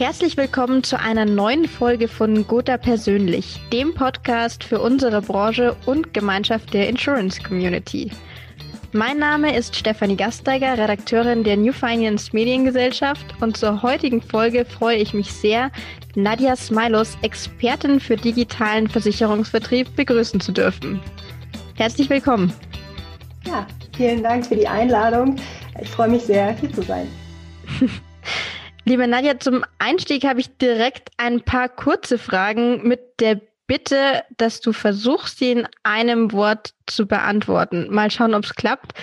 [0.00, 6.14] Herzlich willkommen zu einer neuen Folge von Gotha Persönlich, dem Podcast für unsere Branche und
[6.14, 8.10] Gemeinschaft der Insurance Community.
[8.92, 14.96] Mein Name ist Stefanie Gasteiger, Redakteurin der New Finance Mediengesellschaft und zur heutigen Folge freue
[14.96, 15.70] ich mich sehr,
[16.14, 20.98] Nadja Smilos, Expertin für digitalen Versicherungsvertrieb, begrüßen zu dürfen.
[21.74, 22.54] Herzlich willkommen.
[23.46, 25.36] Ja, vielen Dank für die Einladung.
[25.78, 27.06] Ich freue mich sehr, hier zu sein.
[28.90, 34.60] Liebe Nadja, zum Einstieg habe ich direkt ein paar kurze Fragen mit der Bitte, dass
[34.60, 37.86] du versuchst, sie in einem Wort zu beantworten.
[37.94, 38.94] Mal schauen, ob es klappt.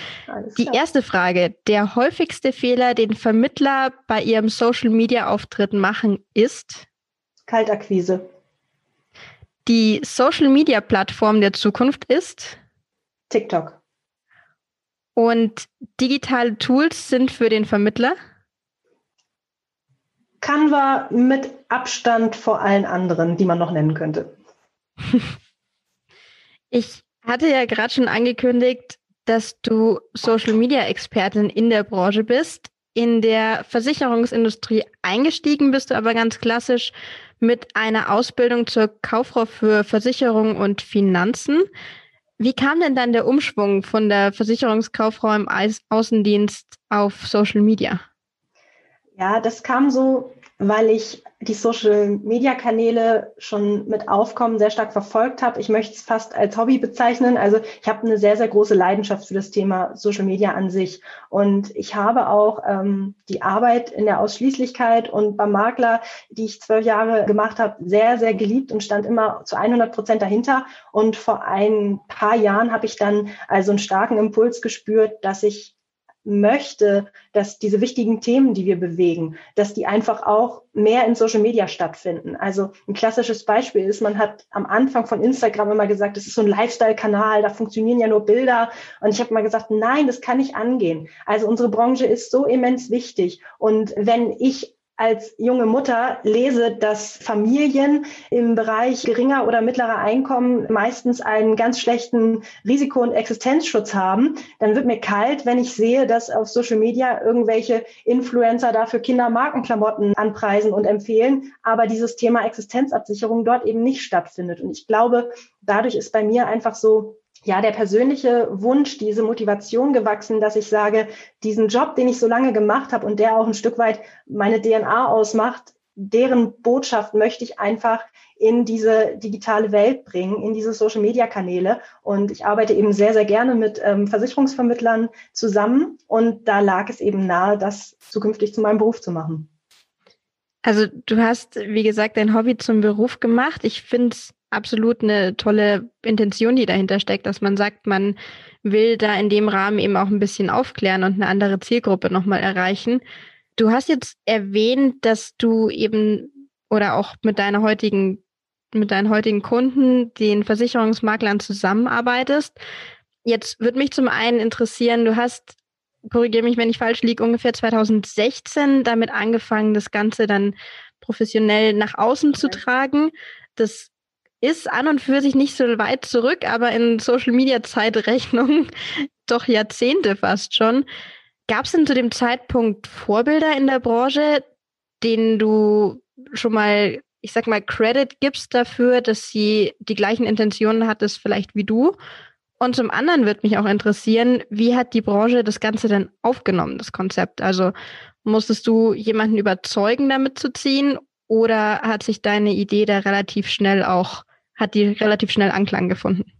[0.58, 1.56] Die erste Frage.
[1.66, 6.86] Der häufigste Fehler, den Vermittler bei ihrem Social-Media-Auftritt machen, ist?
[7.46, 8.28] Kaltakquise.
[9.68, 12.58] Die Social-Media-Plattform der Zukunft ist?
[13.30, 13.80] TikTok.
[15.14, 15.64] Und
[15.98, 18.16] digitale Tools sind für den Vermittler?
[20.40, 24.36] Canva mit Abstand vor allen anderen, die man noch nennen könnte.
[26.70, 32.68] Ich hatte ja gerade schon angekündigt, dass du Social Media Expertin in der Branche bist.
[32.94, 36.92] In der Versicherungsindustrie eingestiegen bist du aber ganz klassisch
[37.38, 41.62] mit einer Ausbildung zur Kauffrau für Versicherung und Finanzen.
[42.38, 45.48] Wie kam denn dann der Umschwung von der Versicherungskauffrau im
[45.88, 48.00] Außendienst auf Social Media?
[49.18, 55.60] Ja, das kam so, weil ich die Social-Media-Kanäle schon mit Aufkommen sehr stark verfolgt habe.
[55.60, 57.36] Ich möchte es fast als Hobby bezeichnen.
[57.36, 61.02] Also ich habe eine sehr, sehr große Leidenschaft für das Thema Social Media an sich.
[61.30, 66.60] Und ich habe auch ähm, die Arbeit in der Ausschließlichkeit und beim Makler, die ich
[66.60, 70.64] zwölf Jahre gemacht habe, sehr, sehr geliebt und stand immer zu 100 Prozent dahinter.
[70.92, 75.77] Und vor ein paar Jahren habe ich dann also einen starken Impuls gespürt, dass ich
[76.28, 81.40] möchte, dass diese wichtigen Themen, die wir bewegen, dass die einfach auch mehr in Social
[81.40, 82.36] Media stattfinden.
[82.36, 86.34] Also ein klassisches Beispiel ist, man hat am Anfang von Instagram immer gesagt, das ist
[86.34, 88.70] so ein Lifestyle-Kanal, da funktionieren ja nur Bilder.
[89.00, 91.08] Und ich habe mal gesagt, nein, das kann nicht angehen.
[91.26, 93.42] Also unsere Branche ist so immens wichtig.
[93.58, 100.66] Und wenn ich als junge Mutter lese, dass Familien im Bereich geringer oder mittlerer Einkommen
[100.70, 106.08] meistens einen ganz schlechten Risiko- und Existenzschutz haben, dann wird mir kalt, wenn ich sehe,
[106.08, 113.44] dass auf Social Media irgendwelche Influencer dafür Kindermarkenklamotten anpreisen und empfehlen, aber dieses Thema Existenzabsicherung
[113.44, 114.60] dort eben nicht stattfindet.
[114.60, 115.30] Und ich glaube,
[115.62, 120.66] dadurch ist bei mir einfach so ja, der persönliche Wunsch, diese Motivation gewachsen, dass ich
[120.66, 121.08] sage,
[121.42, 124.60] diesen Job, den ich so lange gemacht habe und der auch ein Stück weit meine
[124.60, 128.00] DNA ausmacht, deren Botschaft möchte ich einfach
[128.36, 131.80] in diese digitale Welt bringen, in diese Social-Media-Kanäle.
[132.02, 135.98] Und ich arbeite eben sehr, sehr gerne mit ähm, Versicherungsvermittlern zusammen.
[136.06, 139.48] Und da lag es eben nahe, das zukünftig zu meinem Beruf zu machen.
[140.62, 143.64] Also du hast, wie gesagt, dein Hobby zum Beruf gemacht.
[143.64, 148.16] Ich finde es absolut eine tolle Intention, die dahinter steckt, dass man sagt, man
[148.62, 152.40] will da in dem Rahmen eben auch ein bisschen aufklären und eine andere Zielgruppe nochmal
[152.40, 153.00] erreichen.
[153.56, 156.32] Du hast jetzt erwähnt, dass du eben
[156.70, 158.22] oder auch mit deiner heutigen,
[158.74, 162.58] mit deinen heutigen Kunden, den Versicherungsmaklern zusammenarbeitest.
[163.24, 165.56] Jetzt würde mich zum einen interessieren, du hast,
[166.10, 170.54] korrigiere mich, wenn ich falsch liege, ungefähr 2016 damit angefangen, das Ganze dann
[171.00, 172.38] professionell nach außen okay.
[172.38, 173.10] zu tragen.
[173.54, 173.90] Das
[174.40, 178.68] ist an und für sich nicht so weit zurück, aber in Social Media Zeitrechnung
[179.26, 180.84] doch Jahrzehnte fast schon.
[181.48, 184.44] Gab es denn zu dem Zeitpunkt Vorbilder in der Branche,
[185.02, 186.02] denen du
[186.32, 191.54] schon mal, ich sag mal, Credit gibst dafür, dass sie die gleichen Intentionen hattest, vielleicht
[191.54, 191.96] wie du?
[192.58, 196.76] Und zum anderen wird mich auch interessieren, wie hat die Branche das Ganze denn aufgenommen,
[196.76, 197.40] das Konzept?
[197.40, 197.72] Also
[198.24, 200.98] musstest du jemanden überzeugen, damit zu ziehen?
[201.28, 204.24] Oder hat sich deine Idee da relativ schnell auch
[204.58, 206.30] hat die relativ schnell Anklang gefunden.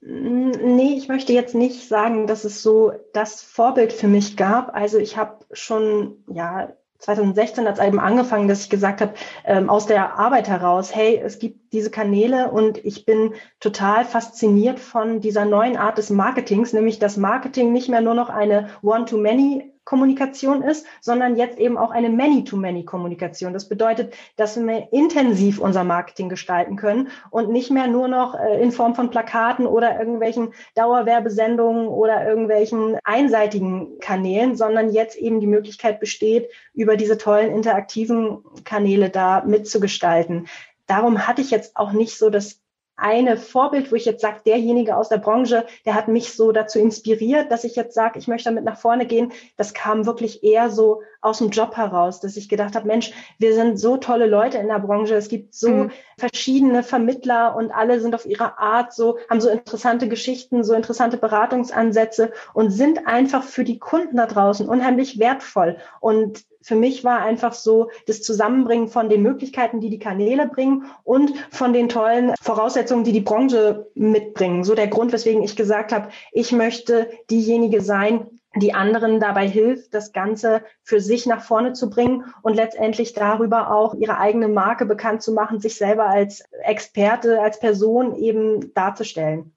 [0.00, 4.74] Nee, ich möchte jetzt nicht sagen, dass es so das Vorbild für mich gab.
[4.74, 9.14] Also ich habe schon, ja, 2016 hat es eben angefangen, dass ich gesagt habe,
[9.44, 14.80] ähm, aus der Arbeit heraus, hey, es gibt diese Kanäle und ich bin total fasziniert
[14.80, 19.72] von dieser neuen Art des Marketings, nämlich dass Marketing nicht mehr nur noch eine One-to-Many
[19.88, 23.54] Kommunikation ist, sondern jetzt eben auch eine Many-to-Many-Kommunikation.
[23.54, 28.60] Das bedeutet, dass wir intensiv unser Marketing gestalten können und nicht mehr nur noch äh,
[28.60, 35.46] in Form von Plakaten oder irgendwelchen Dauerwerbesendungen oder irgendwelchen einseitigen Kanälen, sondern jetzt eben die
[35.46, 40.48] Möglichkeit besteht, über diese tollen interaktiven Kanäle da mitzugestalten.
[40.86, 42.60] Darum hatte ich jetzt auch nicht so das
[42.98, 46.80] eine Vorbild, wo ich jetzt sage, derjenige aus der Branche, der hat mich so dazu
[46.80, 49.32] inspiriert, dass ich jetzt sage, ich möchte damit nach vorne gehen.
[49.56, 53.54] Das kam wirklich eher so aus dem Job heraus, dass ich gedacht habe, Mensch, wir
[53.54, 55.90] sind so tolle Leute in der Branche, es gibt so mhm.
[56.16, 61.16] verschiedene Vermittler und alle sind auf ihre Art so, haben so interessante Geschichten, so interessante
[61.16, 65.78] Beratungsansätze und sind einfach für die Kunden da draußen unheimlich wertvoll.
[66.00, 70.86] Und für mich war einfach so das Zusammenbringen von den Möglichkeiten, die die Kanäle bringen
[71.02, 74.64] und von den tollen Voraussetzungen, die die Branche mitbringen.
[74.64, 79.94] So der Grund, weswegen ich gesagt habe, ich möchte diejenige sein, die anderen dabei hilft,
[79.94, 84.86] das Ganze für sich nach vorne zu bringen und letztendlich darüber auch ihre eigene Marke
[84.86, 89.52] bekannt zu machen, sich selber als Experte, als Person eben darzustellen.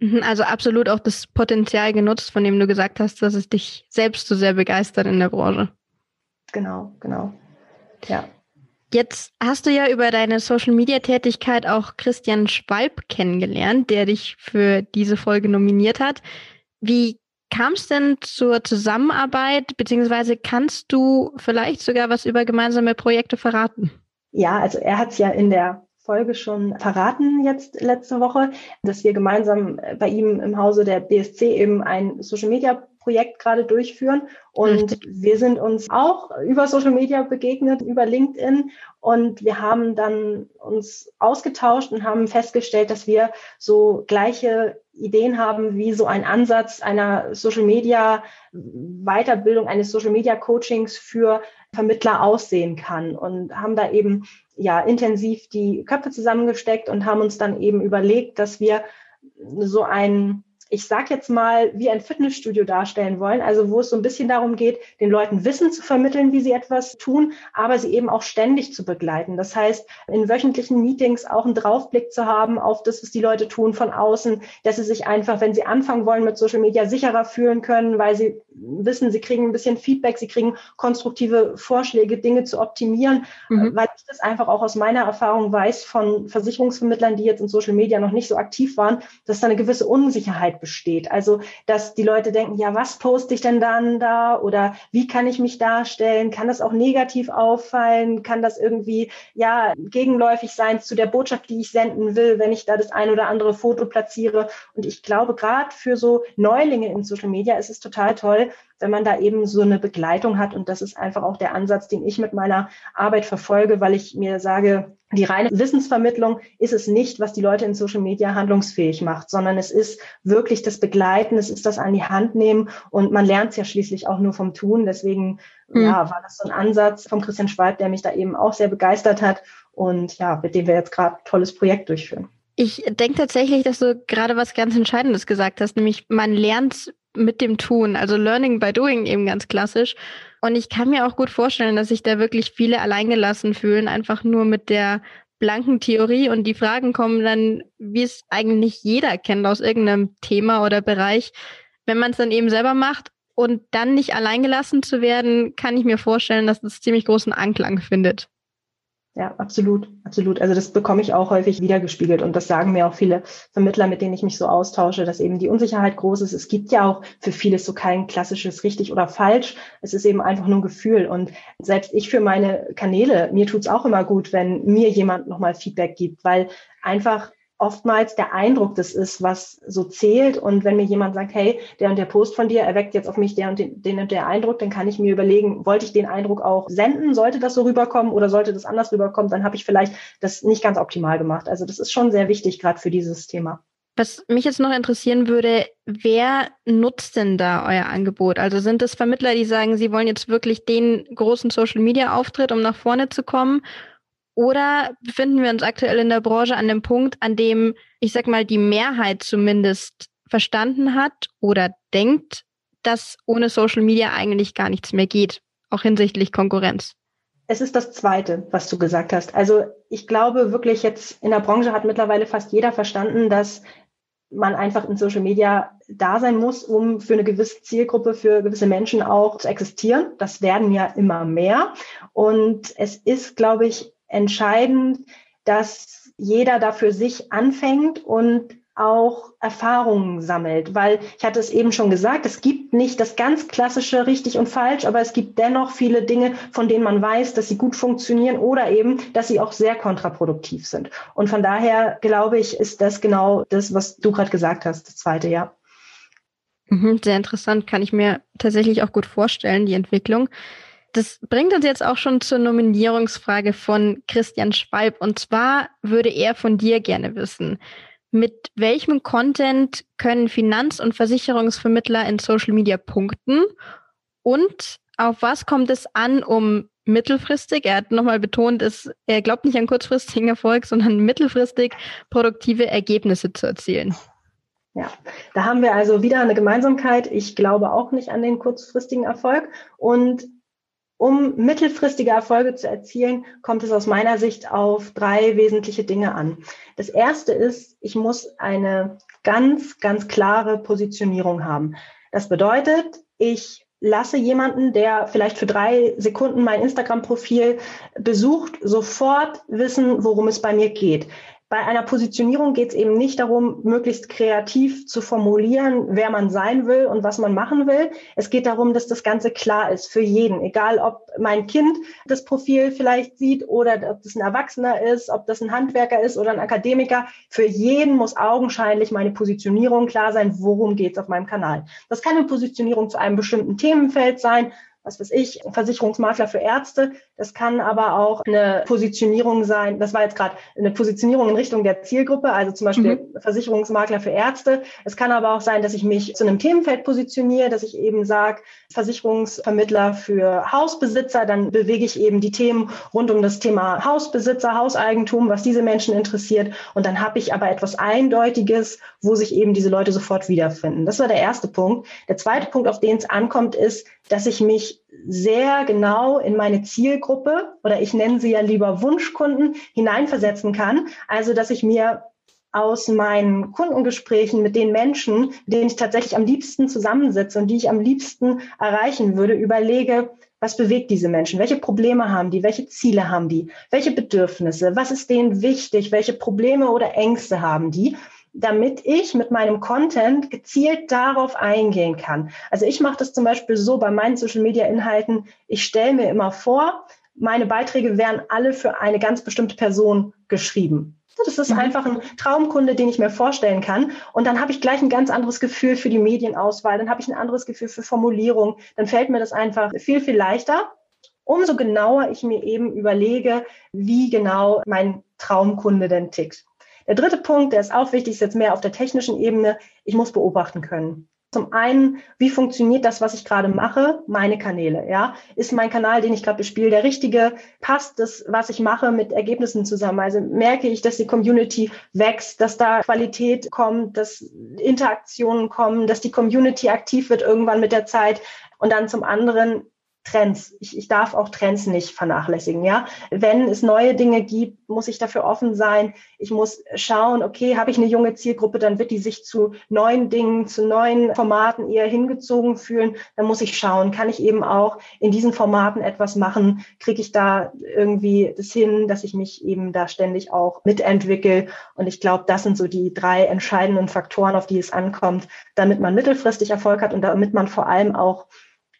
[0.00, 3.86] Mhm, also absolut auch das Potenzial genutzt, von dem du gesagt hast, dass es dich
[3.88, 5.68] selbst so sehr begeistert in der Branche.
[6.52, 7.32] Genau, genau.
[8.08, 8.24] Ja.
[8.92, 15.16] Jetzt hast du ja über deine Social-Media-Tätigkeit auch Christian Schwalb kennengelernt, der dich für diese
[15.16, 16.20] Folge nominiert hat.
[16.80, 17.21] Wie
[17.52, 23.90] kam es denn zur Zusammenarbeit, beziehungsweise kannst du vielleicht sogar was über gemeinsame Projekte verraten?
[24.32, 28.50] Ja, also er hat es ja in der Folge schon verraten jetzt letzte Woche,
[28.82, 33.64] dass wir gemeinsam bei ihm im Hause der BSC eben ein Social Media Projekt gerade
[33.64, 34.22] durchführen.
[34.52, 38.70] Und wir sind uns auch über Social Media begegnet, über LinkedIn.
[39.00, 45.76] Und wir haben dann uns ausgetauscht und haben festgestellt, dass wir so gleiche Ideen haben,
[45.76, 48.22] wie so ein Ansatz einer Social Media
[48.52, 51.42] Weiterbildung, eines Social Media Coachings für
[51.74, 54.24] Vermittler aussehen kann und haben da eben
[54.56, 58.84] ja intensiv die Köpfe zusammengesteckt und haben uns dann eben überlegt, dass wir
[59.58, 63.96] so ein ich sag jetzt mal, wie ein Fitnessstudio darstellen wollen, also wo es so
[63.96, 67.92] ein bisschen darum geht, den Leuten Wissen zu vermitteln, wie sie etwas tun, aber sie
[67.94, 69.36] eben auch ständig zu begleiten.
[69.36, 73.48] Das heißt, in wöchentlichen Meetings auch einen Draufblick zu haben auf das, was die Leute
[73.48, 77.26] tun von außen, dass sie sich einfach, wenn sie anfangen wollen mit Social Media, sicherer
[77.26, 82.44] fühlen können, weil sie wissen, sie kriegen ein bisschen Feedback, sie kriegen konstruktive Vorschläge, Dinge
[82.44, 83.74] zu optimieren, mhm.
[83.74, 87.74] weil ich das einfach auch aus meiner Erfahrung weiß von Versicherungsvermittlern, die jetzt in Social
[87.74, 91.10] Media noch nicht so aktiv waren, dass da eine gewisse Unsicherheit besteht.
[91.10, 95.26] Also, dass die Leute denken, ja, was poste ich denn dann da oder wie kann
[95.26, 96.30] ich mich darstellen?
[96.30, 98.22] Kann das auch negativ auffallen?
[98.22, 102.64] Kann das irgendwie, ja, gegenläufig sein zu der Botschaft, die ich senden will, wenn ich
[102.64, 104.48] da das ein oder andere Foto platziere?
[104.74, 108.41] Und ich glaube, gerade für so Neulinge in Social Media ist es total toll,
[108.78, 110.54] wenn man da eben so eine Begleitung hat.
[110.54, 114.14] Und das ist einfach auch der Ansatz, den ich mit meiner Arbeit verfolge, weil ich
[114.14, 119.02] mir sage, die reine Wissensvermittlung ist es nicht, was die Leute in Social Media handlungsfähig
[119.02, 123.12] macht, sondern es ist wirklich das Begleiten, es ist das an die Hand nehmen und
[123.12, 124.86] man lernt es ja schließlich auch nur vom Tun.
[124.86, 125.82] Deswegen mhm.
[125.82, 128.68] ja, war das so ein Ansatz von Christian Schwalb, der mich da eben auch sehr
[128.68, 129.42] begeistert hat
[129.72, 132.28] und ja, mit dem wir jetzt gerade ein tolles Projekt durchführen.
[132.56, 137.40] Ich denke tatsächlich, dass du gerade was ganz Entscheidendes gesagt hast, nämlich man lernt mit
[137.40, 139.94] dem Tun, also Learning by Doing eben ganz klassisch.
[140.40, 144.24] Und ich kann mir auch gut vorstellen, dass sich da wirklich viele alleingelassen fühlen, einfach
[144.24, 145.02] nur mit der
[145.38, 150.64] blanken Theorie und die Fragen kommen dann, wie es eigentlich jeder kennt aus irgendeinem Thema
[150.64, 151.32] oder Bereich.
[151.84, 155.84] Wenn man es dann eben selber macht und dann nicht alleingelassen zu werden, kann ich
[155.84, 158.28] mir vorstellen, dass das ziemlich großen Anklang findet.
[159.14, 160.40] Ja, absolut, absolut.
[160.40, 163.22] Also das bekomme ich auch häufig wiedergespiegelt und das sagen mir auch viele
[163.52, 166.32] Vermittler, mit denen ich mich so austausche, dass eben die Unsicherheit groß ist.
[166.32, 169.54] Es gibt ja auch für vieles so kein klassisches richtig oder falsch.
[169.82, 173.68] Es ist eben einfach nur ein Gefühl und selbst ich für meine Kanäle, mir tut's
[173.68, 176.48] auch immer gut, wenn mir jemand nochmal Feedback gibt, weil
[176.80, 177.32] einfach
[177.62, 180.36] oftmals der Eindruck das ist, was so zählt.
[180.36, 183.16] Und wenn mir jemand sagt, hey, der und der Post von dir erweckt jetzt auf
[183.16, 185.92] mich der und den, den und der Eindruck, dann kann ich mir überlegen, wollte ich
[185.92, 187.14] den Eindruck auch senden?
[187.14, 189.30] Sollte das so rüberkommen oder sollte das anders rüberkommen?
[189.30, 191.48] Dann habe ich vielleicht das nicht ganz optimal gemacht.
[191.48, 193.62] Also das ist schon sehr wichtig, gerade für dieses Thema.
[193.94, 198.40] Was mich jetzt noch interessieren würde, wer nutzt denn da euer Angebot?
[198.40, 202.74] Also sind es Vermittler, die sagen, sie wollen jetzt wirklich den großen Social-Media-Auftritt, um nach
[202.74, 203.62] vorne zu kommen?
[204.34, 208.26] Oder befinden wir uns aktuell in der Branche an dem Punkt, an dem, ich sag
[208.26, 212.44] mal, die Mehrheit zumindest verstanden hat oder denkt,
[212.82, 216.94] dass ohne Social Media eigentlich gar nichts mehr geht, auch hinsichtlich Konkurrenz?
[217.46, 219.34] Es ist das Zweite, was du gesagt hast.
[219.34, 223.62] Also ich glaube wirklich jetzt in der Branche hat mittlerweile fast jeder verstanden, dass
[224.30, 228.66] man einfach in Social Media da sein muss, um für eine gewisse Zielgruppe, für gewisse
[228.66, 230.12] Menschen auch zu existieren.
[230.18, 231.74] Das werden ja immer mehr.
[232.14, 235.00] Und es ist, glaube ich, entscheidend,
[235.44, 241.72] dass jeder da für sich anfängt und auch Erfahrungen sammelt, weil ich hatte es eben
[241.72, 245.72] schon gesagt, es gibt nicht das ganz klassische richtig und falsch, aber es gibt dennoch
[245.72, 249.52] viele Dinge, von denen man weiß, dass sie gut funktionieren oder eben, dass sie auch
[249.52, 250.88] sehr kontraproduktiv sind.
[251.14, 254.96] Und von daher glaube ich, ist das genau das, was du gerade gesagt hast, das
[254.96, 255.54] zweite Jahr.
[256.68, 260.30] Mhm, sehr interessant, kann ich mir tatsächlich auch gut vorstellen, die Entwicklung.
[260.92, 265.00] Das bringt uns jetzt auch schon zur Nominierungsfrage von Christian Schwalb.
[265.00, 267.58] Und zwar würde er von dir gerne wissen,
[268.10, 273.42] mit welchem Content können Finanz- und Versicherungsvermittler in Social Media punkten?
[274.22, 279.46] Und auf was kommt es an, um mittelfristig, er hat nochmal betont, dass er glaubt
[279.46, 281.74] nicht an kurzfristigen Erfolg, sondern mittelfristig
[282.10, 283.94] produktive Ergebnisse zu erzielen?
[284.74, 284.90] Ja,
[285.34, 287.06] da haben wir also wieder eine Gemeinsamkeit.
[287.10, 289.48] Ich glaube auch nicht an den kurzfristigen Erfolg.
[289.76, 290.24] Und
[291.02, 296.38] um mittelfristige Erfolge zu erzielen, kommt es aus meiner Sicht auf drei wesentliche Dinge an.
[296.76, 301.74] Das erste ist, ich muss eine ganz, ganz klare Positionierung haben.
[302.12, 307.58] Das bedeutet, ich lasse jemanden, der vielleicht für drei Sekunden mein Instagram-Profil
[307.98, 311.08] besucht, sofort wissen, worum es bei mir geht.
[311.52, 316.66] Bei einer Positionierung geht es eben nicht darum, möglichst kreativ zu formulieren, wer man sein
[316.66, 317.90] will und was man machen will.
[318.16, 322.24] Es geht darum, dass das Ganze klar ist für jeden, egal ob mein Kind das
[322.24, 326.30] Profil vielleicht sieht oder ob das ein Erwachsener ist, ob das ein Handwerker ist oder
[326.30, 327.06] ein Akademiker.
[327.28, 331.66] Für jeden muss augenscheinlich meine Positionierung klar sein, worum geht es auf meinem Kanal.
[331.90, 334.52] Das kann eine Positionierung zu einem bestimmten Themenfeld sein,
[334.84, 336.92] was weiß ich, Versicherungsmakler für Ärzte.
[337.16, 339.78] Das kann aber auch eine Positionierung sein.
[339.78, 343.20] Das war jetzt gerade eine Positionierung in Richtung der Zielgruppe, also zum Beispiel mhm.
[343.20, 344.62] Versicherungsmakler für Ärzte.
[344.84, 348.04] Es kann aber auch sein, dass ich mich zu einem Themenfeld positioniere, dass ich eben
[348.04, 351.26] sage, Versicherungsvermittler für Hausbesitzer.
[351.26, 355.94] Dann bewege ich eben die Themen rund um das Thema Hausbesitzer, Hauseigentum, was diese Menschen
[355.94, 356.54] interessiert.
[356.74, 360.86] Und dann habe ich aber etwas Eindeutiges, wo sich eben diese Leute sofort wiederfinden.
[360.86, 361.88] Das war der erste Punkt.
[362.08, 366.62] Der zweite Punkt, auf den es ankommt, ist, dass ich mich sehr genau in meine
[366.62, 370.86] Zielgruppe oder ich nenne sie ja lieber Wunschkunden hineinversetzen kann.
[371.08, 372.04] Also, dass ich mir
[372.52, 377.56] aus meinen Kundengesprächen mit den Menschen, mit denen ich tatsächlich am liebsten zusammensitze und die
[377.56, 381.38] ich am liebsten erreichen würde, überlege, was bewegt diese Menschen?
[381.38, 382.42] Welche Probleme haben die?
[382.42, 383.50] Welche Ziele haben die?
[383.70, 384.76] Welche Bedürfnisse?
[384.76, 385.92] Was ist denen wichtig?
[385.92, 387.96] Welche Probleme oder Ängste haben die?
[388.32, 392.30] Damit ich mit meinem Content gezielt darauf eingehen kann.
[392.50, 395.26] Also ich mache das zum Beispiel so bei meinen Social-Media-Inhalten.
[395.48, 400.96] Ich stelle mir immer vor, meine Beiträge wären alle für eine ganz bestimmte Person geschrieben.
[401.24, 401.58] Das ist mhm.
[401.58, 403.92] einfach ein Traumkunde, den ich mir vorstellen kann.
[404.12, 406.78] Und dann habe ich gleich ein ganz anderes Gefühl für die Medienauswahl.
[406.78, 408.56] Dann habe ich ein anderes Gefühl für Formulierung.
[408.76, 410.72] Dann fällt mir das einfach viel, viel leichter.
[411.24, 416.44] Umso genauer ich mir eben überlege, wie genau mein Traumkunde denn tickt.
[416.86, 419.58] Der dritte Punkt, der ist auch wichtig, ist jetzt mehr auf der technischen Ebene.
[419.84, 421.08] Ich muss beobachten können.
[421.32, 424.02] Zum einen, wie funktioniert das, was ich gerade mache?
[424.06, 425.14] Meine Kanäle, ja?
[425.34, 427.32] Ist mein Kanal, den ich gerade bespiele, der richtige?
[427.62, 430.00] Passt das, was ich mache, mit Ergebnissen zusammen?
[430.00, 436.02] Also merke ich, dass die Community wächst, dass da Qualität kommt, dass Interaktionen kommen, dass
[436.02, 438.20] die Community aktiv wird irgendwann mit der Zeit?
[438.58, 439.62] Und dann zum anderen,
[440.04, 440.54] Trends.
[440.58, 442.86] Ich, ich darf auch Trends nicht vernachlässigen, ja.
[443.10, 445.94] Wenn es neue Dinge gibt, muss ich dafür offen sein.
[446.18, 450.10] Ich muss schauen, okay, habe ich eine junge Zielgruppe, dann wird die sich zu neuen
[450.10, 452.96] Dingen, zu neuen Formaten eher hingezogen fühlen.
[453.16, 456.64] Dann muss ich schauen, kann ich eben auch in diesen Formaten etwas machen?
[456.80, 461.46] Kriege ich da irgendwie das hin, dass ich mich eben da ständig auch mitentwickle?
[461.74, 465.80] Und ich glaube, das sind so die drei entscheidenden Faktoren, auf die es ankommt, damit
[465.80, 468.26] man mittelfristig Erfolg hat und damit man vor allem auch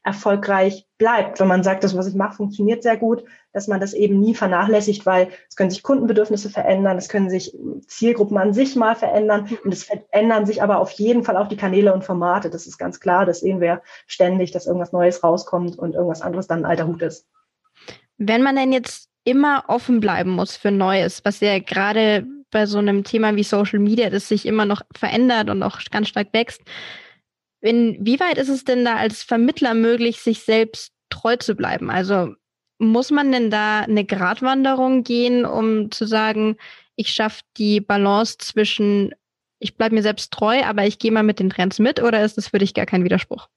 [0.05, 1.39] erfolgreich bleibt.
[1.39, 4.35] Wenn man sagt, das, was ich mache, funktioniert sehr gut, dass man das eben nie
[4.35, 7.57] vernachlässigt, weil es können sich Kundenbedürfnisse verändern, es können sich
[7.87, 11.57] Zielgruppen an sich mal verändern und es verändern sich aber auf jeden Fall auch die
[11.57, 12.51] Kanäle und Formate.
[12.51, 13.27] Das ist ganz klar.
[13.27, 17.03] Das sehen wir ständig, dass irgendwas Neues rauskommt und irgendwas anderes dann ein alter Hut
[17.03, 17.27] ist.
[18.19, 22.79] Wenn man denn jetzt immer offen bleiben muss für Neues, was ja gerade bei so
[22.79, 26.61] einem Thema wie Social Media, das sich immer noch verändert und auch ganz stark wächst,
[27.63, 31.91] Inwieweit ist es denn da als Vermittler möglich, sich selbst treu zu bleiben?
[31.91, 32.35] Also
[32.79, 36.57] muss man denn da eine Gratwanderung gehen, um zu sagen,
[36.97, 39.15] ich schaffe die Balance zwischen,
[39.61, 42.37] ich bleibe mir selbst treu, aber ich gehe mal mit den Trends mit, oder ist
[42.37, 43.49] das für dich gar kein Widerspruch?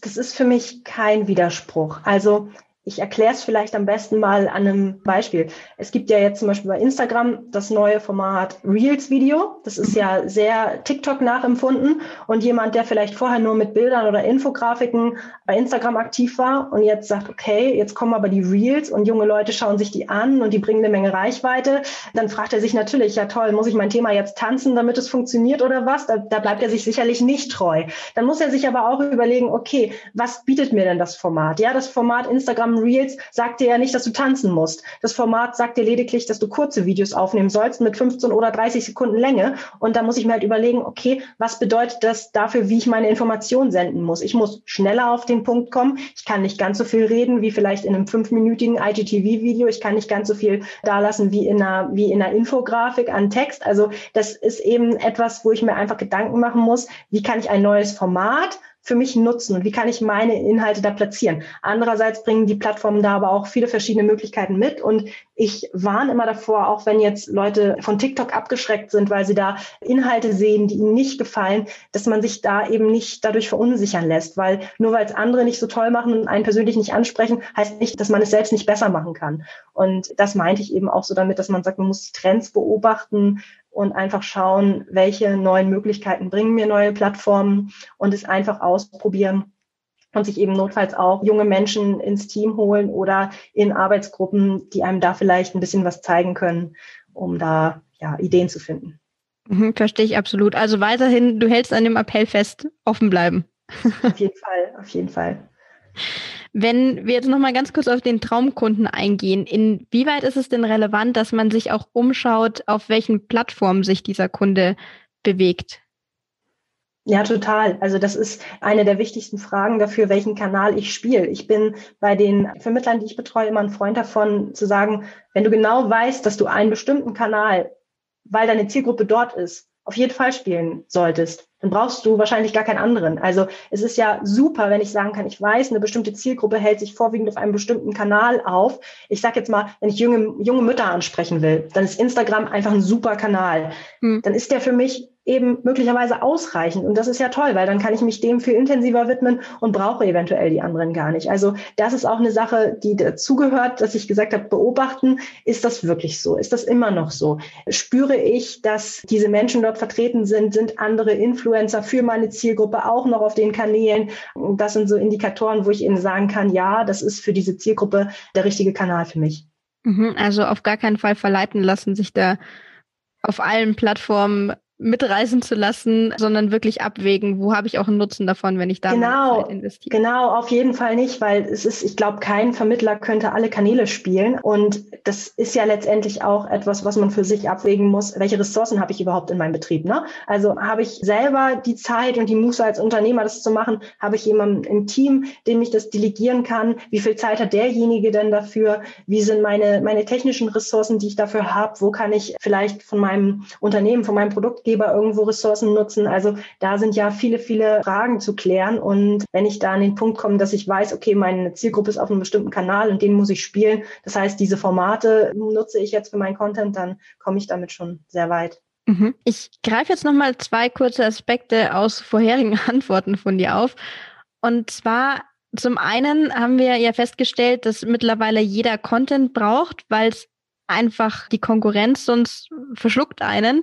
[0.00, 2.00] Das ist für mich kein Widerspruch.
[2.04, 2.50] Also
[2.84, 5.46] ich erkläre es vielleicht am besten mal an einem Beispiel.
[5.76, 9.60] Es gibt ja jetzt zum Beispiel bei Instagram das neue Format Reels Video.
[9.62, 12.00] Das ist ja sehr TikTok nachempfunden.
[12.26, 16.82] Und jemand, der vielleicht vorher nur mit Bildern oder Infografiken bei Instagram aktiv war und
[16.82, 20.42] jetzt sagt, okay, jetzt kommen aber die Reels und junge Leute schauen sich die an
[20.42, 21.82] und die bringen eine Menge Reichweite,
[22.14, 25.08] dann fragt er sich natürlich, ja toll, muss ich mein Thema jetzt tanzen, damit es
[25.08, 26.06] funktioniert oder was?
[26.06, 27.84] Da, da bleibt er sich sicherlich nicht treu.
[28.16, 31.60] Dann muss er sich aber auch überlegen, okay, was bietet mir denn das Format?
[31.60, 34.82] Ja, das Format Instagram Instagram Reels sagt dir ja nicht, dass du tanzen musst.
[35.00, 38.84] Das Format sagt dir lediglich, dass du kurze Videos aufnehmen sollst mit 15 oder 30
[38.84, 39.54] Sekunden Länge.
[39.78, 43.08] Und da muss ich mir halt überlegen, okay, was bedeutet das dafür, wie ich meine
[43.08, 44.22] Informationen senden muss?
[44.22, 45.98] Ich muss schneller auf den Punkt kommen.
[46.16, 49.66] Ich kann nicht ganz so viel reden wie vielleicht in einem fünfminütigen IGTV-Video.
[49.66, 53.30] Ich kann nicht ganz so viel dalassen wie in einer, wie in einer Infografik an
[53.30, 53.64] Text.
[53.66, 57.50] Also das ist eben etwas, wo ich mir einfach Gedanken machen muss, wie kann ich
[57.50, 61.44] ein neues Format für mich nutzen und wie kann ich meine Inhalte da platzieren.
[61.62, 66.26] Andererseits bringen die Plattformen da aber auch viele verschiedene Möglichkeiten mit und ich warne immer
[66.26, 70.74] davor, auch wenn jetzt Leute von TikTok abgeschreckt sind, weil sie da Inhalte sehen, die
[70.74, 75.06] ihnen nicht gefallen, dass man sich da eben nicht dadurch verunsichern lässt, weil nur weil
[75.06, 78.20] es andere nicht so toll machen und einen persönlich nicht ansprechen, heißt nicht, dass man
[78.20, 79.44] es selbst nicht besser machen kann.
[79.72, 83.42] Und das meinte ich eben auch so damit, dass man sagt, man muss Trends beobachten,
[83.72, 89.52] und einfach schauen, welche neuen Möglichkeiten bringen mir neue Plattformen und es einfach ausprobieren
[90.14, 95.00] und sich eben notfalls auch junge Menschen ins Team holen oder in Arbeitsgruppen, die einem
[95.00, 96.76] da vielleicht ein bisschen was zeigen können,
[97.14, 99.00] um da ja, Ideen zu finden.
[99.48, 100.54] Mhm, verstehe ich absolut.
[100.54, 103.44] Also weiterhin, du hältst an dem Appell fest, offen bleiben.
[104.02, 105.48] Auf jeden Fall, auf jeden Fall.
[106.52, 111.16] Wenn wir jetzt nochmal ganz kurz auf den Traumkunden eingehen, inwieweit ist es denn relevant,
[111.16, 114.76] dass man sich auch umschaut, auf welchen Plattformen sich dieser Kunde
[115.22, 115.80] bewegt?
[117.04, 117.78] Ja, total.
[117.80, 121.26] Also das ist eine der wichtigsten Fragen dafür, welchen Kanal ich spiele.
[121.26, 125.04] Ich bin bei den Vermittlern, die ich betreue, immer ein Freund davon zu sagen,
[125.34, 127.74] wenn du genau weißt, dass du einen bestimmten Kanal,
[128.24, 132.64] weil deine Zielgruppe dort ist, auf jeden Fall spielen solltest, dann brauchst du wahrscheinlich gar
[132.64, 133.18] keinen anderen.
[133.18, 136.80] Also es ist ja super, wenn ich sagen kann, ich weiß, eine bestimmte Zielgruppe hält
[136.80, 138.80] sich vorwiegend auf einem bestimmten Kanal auf.
[139.08, 142.72] Ich sage jetzt mal, wenn ich junge, junge Mütter ansprechen will, dann ist Instagram einfach
[142.72, 143.70] ein super Kanal.
[144.00, 144.22] Hm.
[144.22, 146.84] Dann ist der für mich eben möglicherweise ausreichend.
[146.84, 149.72] Und das ist ja toll, weil dann kann ich mich dem viel intensiver widmen und
[149.72, 151.30] brauche eventuell die anderen gar nicht.
[151.30, 155.86] Also das ist auch eine Sache, die dazugehört, dass ich gesagt habe, beobachten, ist das
[155.86, 156.36] wirklich so?
[156.36, 157.38] Ist das immer noch so?
[157.68, 160.54] Spüre ich, dass diese Menschen dort vertreten sind?
[160.54, 164.10] Sind andere Influencer für meine Zielgruppe auch noch auf den Kanälen?
[164.56, 168.10] Das sind so Indikatoren, wo ich Ihnen sagen kann, ja, das ist für diese Zielgruppe
[168.34, 169.46] der richtige Kanal für mich.
[169.84, 172.38] Mhm, also auf gar keinen Fall verleiten lassen, sich da
[173.22, 178.26] auf allen Plattformen mitreißen zu lassen, sondern wirklich abwägen, wo habe ich auch einen Nutzen
[178.26, 179.96] davon, wenn ich da genau, Zeit investiere.
[179.96, 183.86] Genau, auf jeden Fall nicht, weil es ist, ich glaube, kein Vermittler könnte alle Kanäle
[183.86, 184.38] spielen.
[184.40, 188.18] Und das ist ja letztendlich auch etwas, was man für sich abwägen muss.
[188.18, 189.84] Welche Ressourcen habe ich überhaupt in meinem Betrieb?
[189.84, 190.04] Ne?
[190.26, 193.80] Also habe ich selber die Zeit und die Muße als Unternehmer, das zu machen?
[194.00, 196.76] Habe ich jemanden im Team, dem ich das delegieren kann?
[196.90, 198.82] Wie viel Zeit hat derjenige denn dafür?
[199.06, 201.80] Wie sind meine, meine technischen Ressourcen, die ich dafür habe?
[201.80, 206.06] Wo kann ich vielleicht von meinem Unternehmen, von meinem Produkt Auftraggeber irgendwo Ressourcen nutzen.
[206.06, 208.78] Also da sind ja viele, viele Fragen zu klären.
[208.78, 211.98] Und wenn ich da an den Punkt komme, dass ich weiß, okay, meine Zielgruppe ist
[211.98, 213.82] auf einem bestimmten Kanal und den muss ich spielen.
[214.04, 218.00] Das heißt, diese Formate nutze ich jetzt für meinen Content, dann komme ich damit schon
[218.08, 218.60] sehr weit.
[218.86, 219.14] Mhm.
[219.24, 223.74] Ich greife jetzt nochmal zwei kurze Aspekte aus vorherigen Antworten von dir auf.
[224.40, 225.22] Und zwar
[225.54, 230.26] zum einen haben wir ja festgestellt, dass mittlerweile jeder Content braucht, weil es
[230.66, 233.62] einfach die Konkurrenz sonst verschluckt einen.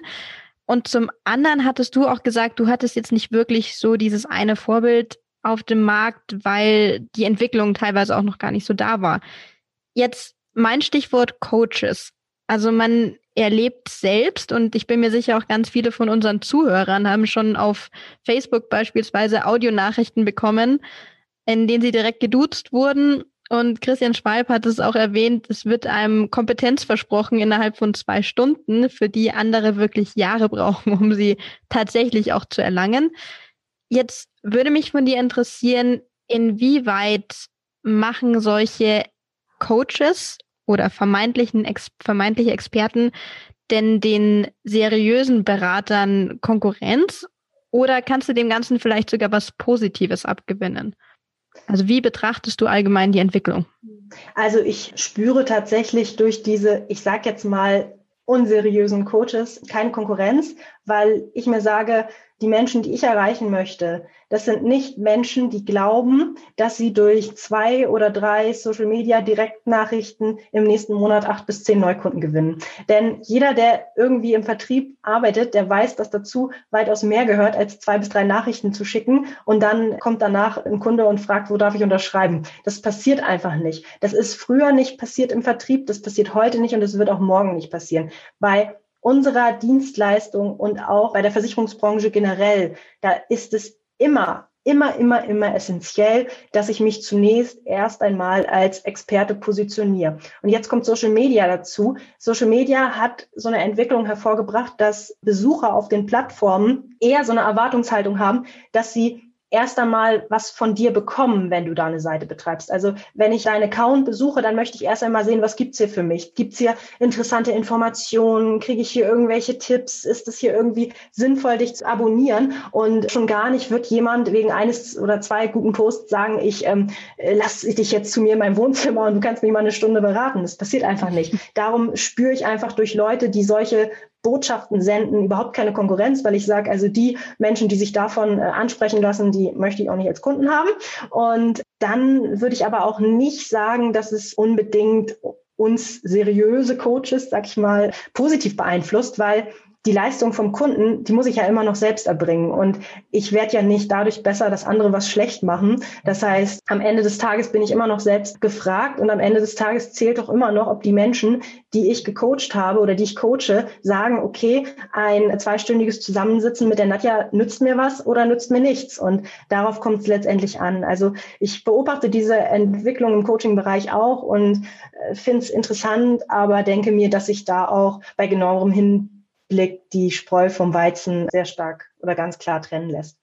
[0.69, 4.55] Und zum anderen hattest du auch gesagt, du hattest jetzt nicht wirklich so dieses eine
[4.55, 9.19] Vorbild auf dem Markt, weil die Entwicklung teilweise auch noch gar nicht so da war.
[9.95, 12.11] Jetzt mein Stichwort Coaches.
[12.45, 17.09] Also man erlebt selbst und ich bin mir sicher auch ganz viele von unseren Zuhörern
[17.09, 17.89] haben schon auf
[18.23, 20.81] Facebook beispielsweise Audionachrichten bekommen,
[21.47, 25.87] in denen sie direkt geduzt wurden und Christian Schwalb hat es auch erwähnt, es wird
[25.87, 31.37] einem Kompetenz versprochen innerhalb von zwei Stunden, für die andere wirklich Jahre brauchen, um sie
[31.67, 33.11] tatsächlich auch zu erlangen.
[33.89, 37.47] Jetzt würde mich von dir interessieren, inwieweit
[37.81, 39.03] machen solche
[39.57, 43.11] Coaches oder vermeintlichen Ex vermeintliche Experten
[43.71, 47.27] denn den seriösen Beratern Konkurrenz
[47.71, 50.95] oder kannst du dem Ganzen vielleicht sogar was Positives abgewinnen?
[51.67, 53.65] Also wie betrachtest du allgemein die Entwicklung?
[54.35, 57.93] Also ich spüre tatsächlich durch diese, ich sage jetzt mal,
[58.25, 60.55] unseriösen Coaches keine Konkurrenz,
[60.89, 62.07] weil ich mir sage,
[62.41, 67.35] die Menschen, die ich erreichen möchte, das sind nicht Menschen, die glauben, dass sie durch
[67.35, 72.59] zwei oder drei Social Media Direktnachrichten im nächsten Monat acht bis zehn Neukunden gewinnen.
[72.87, 77.79] Denn jeder, der irgendwie im Vertrieb arbeitet, der weiß, dass dazu weitaus mehr gehört, als
[77.79, 79.25] zwei bis drei Nachrichten zu schicken.
[79.45, 82.43] Und dann kommt danach ein Kunde und fragt, wo darf ich unterschreiben?
[82.63, 83.85] Das passiert einfach nicht.
[83.99, 85.87] Das ist früher nicht passiert im Vertrieb.
[85.87, 88.11] Das passiert heute nicht und es wird auch morgen nicht passieren.
[88.39, 95.23] Bei unserer Dienstleistung und auch bei der Versicherungsbranche generell, da ist es immer immer, immer,
[95.23, 100.19] immer essentiell, dass ich mich zunächst erst einmal als Experte positioniere.
[100.41, 101.97] Und jetzt kommt Social Media dazu.
[102.17, 107.41] Social Media hat so eine Entwicklung hervorgebracht, dass Besucher auf den Plattformen eher so eine
[107.41, 112.25] Erwartungshaltung haben, dass sie erst einmal was von dir bekommen, wenn du da eine Seite
[112.25, 112.71] betreibst.
[112.71, 115.89] Also wenn ich deinen Account besuche, dann möchte ich erst einmal sehen, was gibt's hier
[115.89, 116.35] für mich?
[116.35, 118.59] Gibt's hier interessante Informationen?
[118.59, 120.05] Kriege ich hier irgendwelche Tipps?
[120.05, 122.53] Ist es hier irgendwie sinnvoll, dich zu abonnieren?
[122.71, 126.87] Und schon gar nicht wird jemand wegen eines oder zwei guten Posts sagen, ich ähm,
[127.17, 130.01] lass dich jetzt zu mir in meinem Wohnzimmer und du kannst mich mal eine Stunde
[130.01, 130.41] beraten.
[130.41, 131.35] Das passiert einfach nicht.
[131.55, 136.45] Darum spüre ich einfach durch Leute, die solche Botschaften senden, überhaupt keine Konkurrenz, weil ich
[136.45, 140.07] sage, also die Menschen, die sich davon äh, ansprechen lassen, die möchte ich auch nicht
[140.07, 140.69] als Kunden haben.
[141.09, 145.17] Und dann würde ich aber auch nicht sagen, dass es unbedingt
[145.55, 149.47] uns seriöse Coaches, sag ich mal, positiv beeinflusst, weil
[149.85, 152.51] die Leistung vom Kunden, die muss ich ja immer noch selbst erbringen.
[152.51, 152.79] Und
[153.11, 155.83] ich werde ja nicht dadurch besser, dass andere was schlecht machen.
[156.03, 159.39] Das heißt, am Ende des Tages bin ich immer noch selbst gefragt und am Ende
[159.39, 163.03] des Tages zählt doch immer noch, ob die Menschen, die ich gecoacht habe oder die
[163.03, 168.51] ich coache, sagen, okay, ein zweistündiges Zusammensitzen mit der Nadja nützt mir was oder nützt
[168.51, 168.99] mir nichts.
[168.99, 170.83] Und darauf kommt es letztendlich an.
[170.83, 174.65] Also ich beobachte diese Entwicklung im Coaching-Bereich auch und
[175.09, 179.18] äh, finde es interessant, aber denke mir, dass ich da auch bei genauerem Hin
[179.49, 183.17] Blick die Spreu vom Weizen sehr stark oder ganz klar trennen lässt.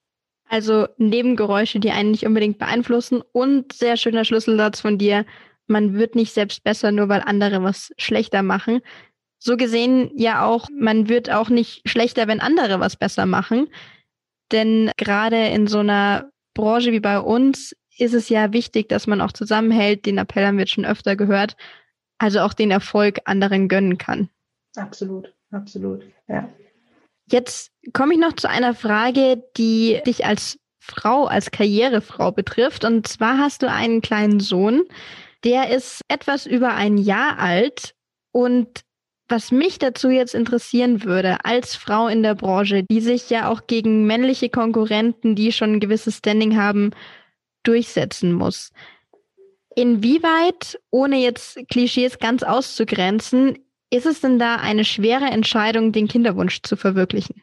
[0.48, 5.24] Also Nebengeräusche, die einen nicht unbedingt beeinflussen und sehr schöner Schlüsselsatz von dir,
[5.66, 8.80] man wird nicht selbst besser, nur weil andere was schlechter machen.
[9.38, 13.68] So gesehen ja auch, man wird auch nicht schlechter, wenn andere was besser machen.
[14.52, 19.20] Denn gerade in so einer Branche wie bei uns ist es ja wichtig, dass man
[19.20, 20.06] auch zusammenhält.
[20.06, 21.56] Den Appell haben wir jetzt schon öfter gehört.
[22.18, 24.28] Also auch den Erfolg anderen gönnen kann.
[24.76, 26.48] Absolut absolut, ja.
[27.30, 32.84] Jetzt komme ich noch zu einer Frage, die dich als Frau, als Karrierefrau betrifft.
[32.84, 34.84] Und zwar hast du einen kleinen Sohn,
[35.42, 37.94] der ist etwas über ein Jahr alt.
[38.30, 38.82] Und
[39.28, 43.66] was mich dazu jetzt interessieren würde, als Frau in der Branche, die sich ja auch
[43.66, 46.92] gegen männliche Konkurrenten, die schon ein gewisses Standing haben,
[47.64, 48.70] durchsetzen muss.
[49.74, 53.58] Inwieweit, ohne jetzt Klischees ganz auszugrenzen,
[53.90, 57.42] ist es denn da eine schwere Entscheidung, den Kinderwunsch zu verwirklichen?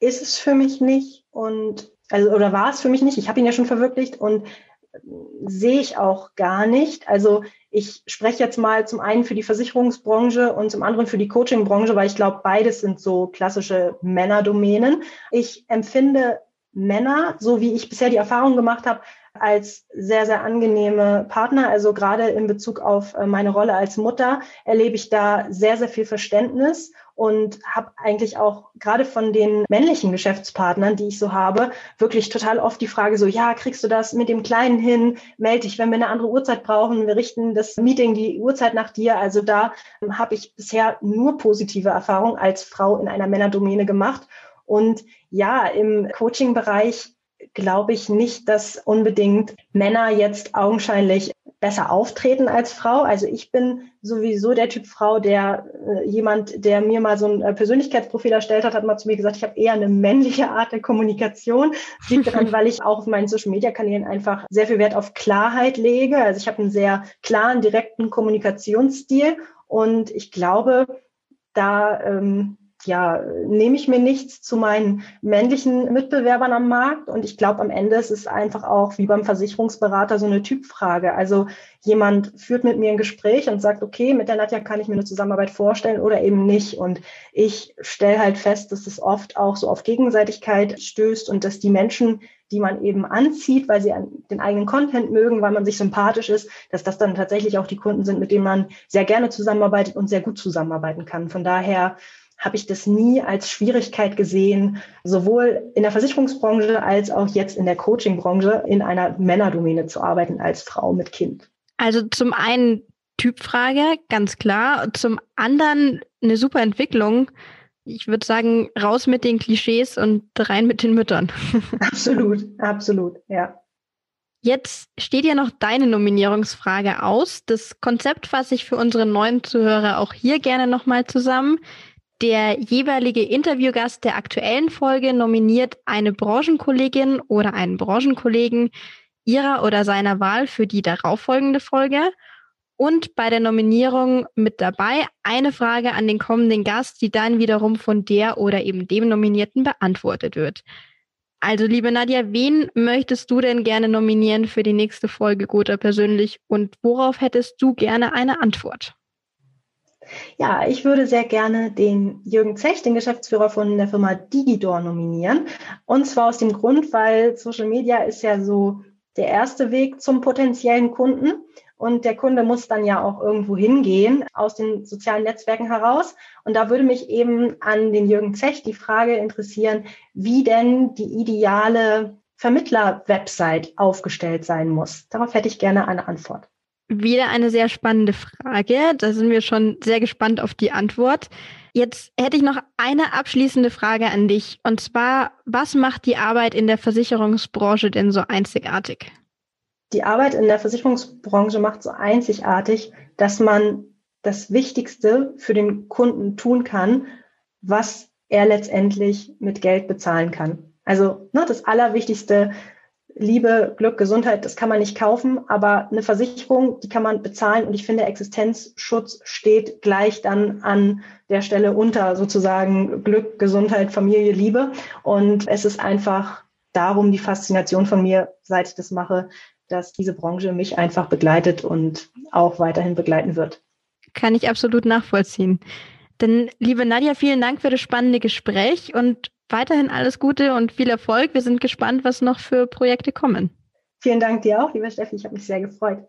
[0.00, 3.18] Ist es für mich nicht und also oder war es für mich nicht?
[3.18, 4.98] Ich habe ihn ja schon verwirklicht und äh,
[5.46, 7.08] sehe ich auch gar nicht.
[7.08, 11.28] Also ich spreche jetzt mal zum einen für die Versicherungsbranche und zum anderen für die
[11.28, 15.02] Coachingbranche, weil ich glaube, beides sind so klassische Männerdomänen.
[15.30, 16.40] Ich empfinde
[16.72, 19.00] Männer, so wie ich bisher die Erfahrung gemacht habe,
[19.38, 21.68] als sehr, sehr angenehme Partner.
[21.68, 25.88] Also gerade in Bezug auf äh, meine Rolle als Mutter erlebe ich da sehr, sehr
[25.88, 31.70] viel Verständnis und habe eigentlich auch gerade von den männlichen Geschäftspartnern, die ich so habe,
[31.98, 35.18] wirklich total oft die Frage so, ja, kriegst du das mit dem Kleinen hin?
[35.36, 37.06] Melde dich, wenn wir eine andere Uhrzeit brauchen.
[37.06, 39.18] Wir richten das Meeting, die Uhrzeit nach dir.
[39.18, 44.26] Also da ähm, habe ich bisher nur positive Erfahrungen als Frau in einer Männerdomäne gemacht.
[44.66, 47.13] Und ja, im Coaching-Bereich
[47.52, 51.32] glaube ich nicht, dass unbedingt Männer jetzt augenscheinlich
[51.64, 53.04] besser auftreten als Frau.
[53.04, 57.40] Also ich bin sowieso der Typ Frau, der äh, jemand, der mir mal so ein
[57.40, 60.72] äh, Persönlichkeitsprofil erstellt hat, hat mal zu mir gesagt, ich habe eher eine männliche Art
[60.72, 61.72] der Kommunikation.
[62.00, 64.94] Das liegt daran, weil ich auch auf meinen Social Media Kanälen einfach sehr viel Wert
[64.94, 66.18] auf Klarheit lege.
[66.18, 70.86] Also ich habe einen sehr klaren, direkten Kommunikationsstil und ich glaube,
[71.54, 77.08] da ähm, ja, nehme ich mir nichts zu meinen männlichen Mitbewerbern am Markt.
[77.08, 81.14] Und ich glaube, am Ende ist es einfach auch wie beim Versicherungsberater so eine Typfrage.
[81.14, 81.46] Also
[81.80, 84.94] jemand führt mit mir ein Gespräch und sagt, okay, mit der Nadja kann ich mir
[84.94, 86.78] eine Zusammenarbeit vorstellen oder eben nicht.
[86.78, 87.00] Und
[87.32, 91.70] ich stelle halt fest, dass es oft auch so auf Gegenseitigkeit stößt und dass die
[91.70, 92.20] Menschen,
[92.50, 93.92] die man eben anzieht, weil sie
[94.30, 97.76] den eigenen Content mögen, weil man sich sympathisch ist, dass das dann tatsächlich auch die
[97.76, 101.28] Kunden sind, mit denen man sehr gerne zusammenarbeitet und sehr gut zusammenarbeiten kann.
[101.28, 101.96] Von daher
[102.38, 107.64] habe ich das nie als Schwierigkeit gesehen, sowohl in der Versicherungsbranche als auch jetzt in
[107.64, 111.50] der Coachingbranche in einer Männerdomäne zu arbeiten als Frau mit Kind.
[111.76, 112.82] Also zum einen
[113.16, 114.92] Typfrage, ganz klar.
[114.92, 117.30] Zum anderen eine super Entwicklung.
[117.84, 121.30] Ich würde sagen, raus mit den Klischees und rein mit den Müttern.
[121.80, 123.60] Absolut, absolut, ja.
[124.40, 127.46] Jetzt steht ja noch deine Nominierungsfrage aus.
[127.46, 131.58] Das Konzept fasse ich für unsere neuen Zuhörer auch hier gerne nochmal zusammen.
[132.22, 138.70] Der jeweilige Interviewgast der aktuellen Folge nominiert eine Branchenkollegin oder einen Branchenkollegen
[139.24, 142.12] ihrer oder seiner Wahl für die darauffolgende Folge
[142.76, 147.76] und bei der Nominierung mit dabei eine Frage an den kommenden Gast, die dann wiederum
[147.76, 150.62] von der oder eben dem Nominierten beantwortet wird.
[151.40, 156.40] Also, liebe Nadja, wen möchtest du denn gerne nominieren für die nächste Folge Gotha persönlich
[156.46, 158.94] und worauf hättest du gerne eine Antwort?
[160.36, 165.46] Ja, ich würde sehr gerne den Jürgen Zech, den Geschäftsführer von der Firma Digidor, nominieren.
[165.86, 168.82] Und zwar aus dem Grund, weil Social Media ist ja so
[169.16, 171.44] der erste Weg zum potenziellen Kunden.
[171.76, 176.14] Und der Kunde muss dann ja auch irgendwo hingehen aus den sozialen Netzwerken heraus.
[176.44, 181.20] Und da würde mich eben an den Jürgen Zech die Frage interessieren, wie denn die
[181.20, 185.08] ideale Vermittler-Website aufgestellt sein muss.
[185.08, 186.48] Darauf hätte ich gerne eine Antwort.
[187.02, 188.94] Wieder eine sehr spannende Frage.
[188.98, 191.28] Da sind wir schon sehr gespannt auf die Antwort.
[191.72, 194.60] Jetzt hätte ich noch eine abschließende Frage an dich.
[194.62, 199.10] Und zwar, was macht die Arbeit in der Versicherungsbranche denn so einzigartig?
[199.92, 203.84] Die Arbeit in der Versicherungsbranche macht so einzigartig, dass man
[204.22, 207.06] das Wichtigste für den Kunden tun kann,
[207.60, 210.72] was er letztendlich mit Geld bezahlen kann.
[210.84, 212.50] Also ne, das Allerwichtigste,
[213.16, 217.66] Liebe, Glück, Gesundheit, das kann man nicht kaufen, aber eine Versicherung, die kann man bezahlen
[217.66, 224.32] und ich finde, Existenzschutz steht gleich dann an der Stelle unter sozusagen Glück, Gesundheit, Familie,
[224.32, 224.72] Liebe.
[225.02, 229.28] Und es ist einfach darum die Faszination von mir, seit ich das mache,
[229.68, 233.62] dass diese Branche mich einfach begleitet und auch weiterhin begleiten wird.
[234.12, 235.60] Kann ich absolut nachvollziehen.
[236.20, 240.88] Denn, liebe Nadja, vielen Dank für das spannende Gespräch und weiterhin alles Gute und viel
[240.88, 241.34] Erfolg.
[241.34, 243.50] Wir sind gespannt, was noch für Projekte kommen.
[244.00, 245.16] Vielen Dank dir auch, lieber Steffi.
[245.16, 246.06] Ich habe mich sehr gefreut.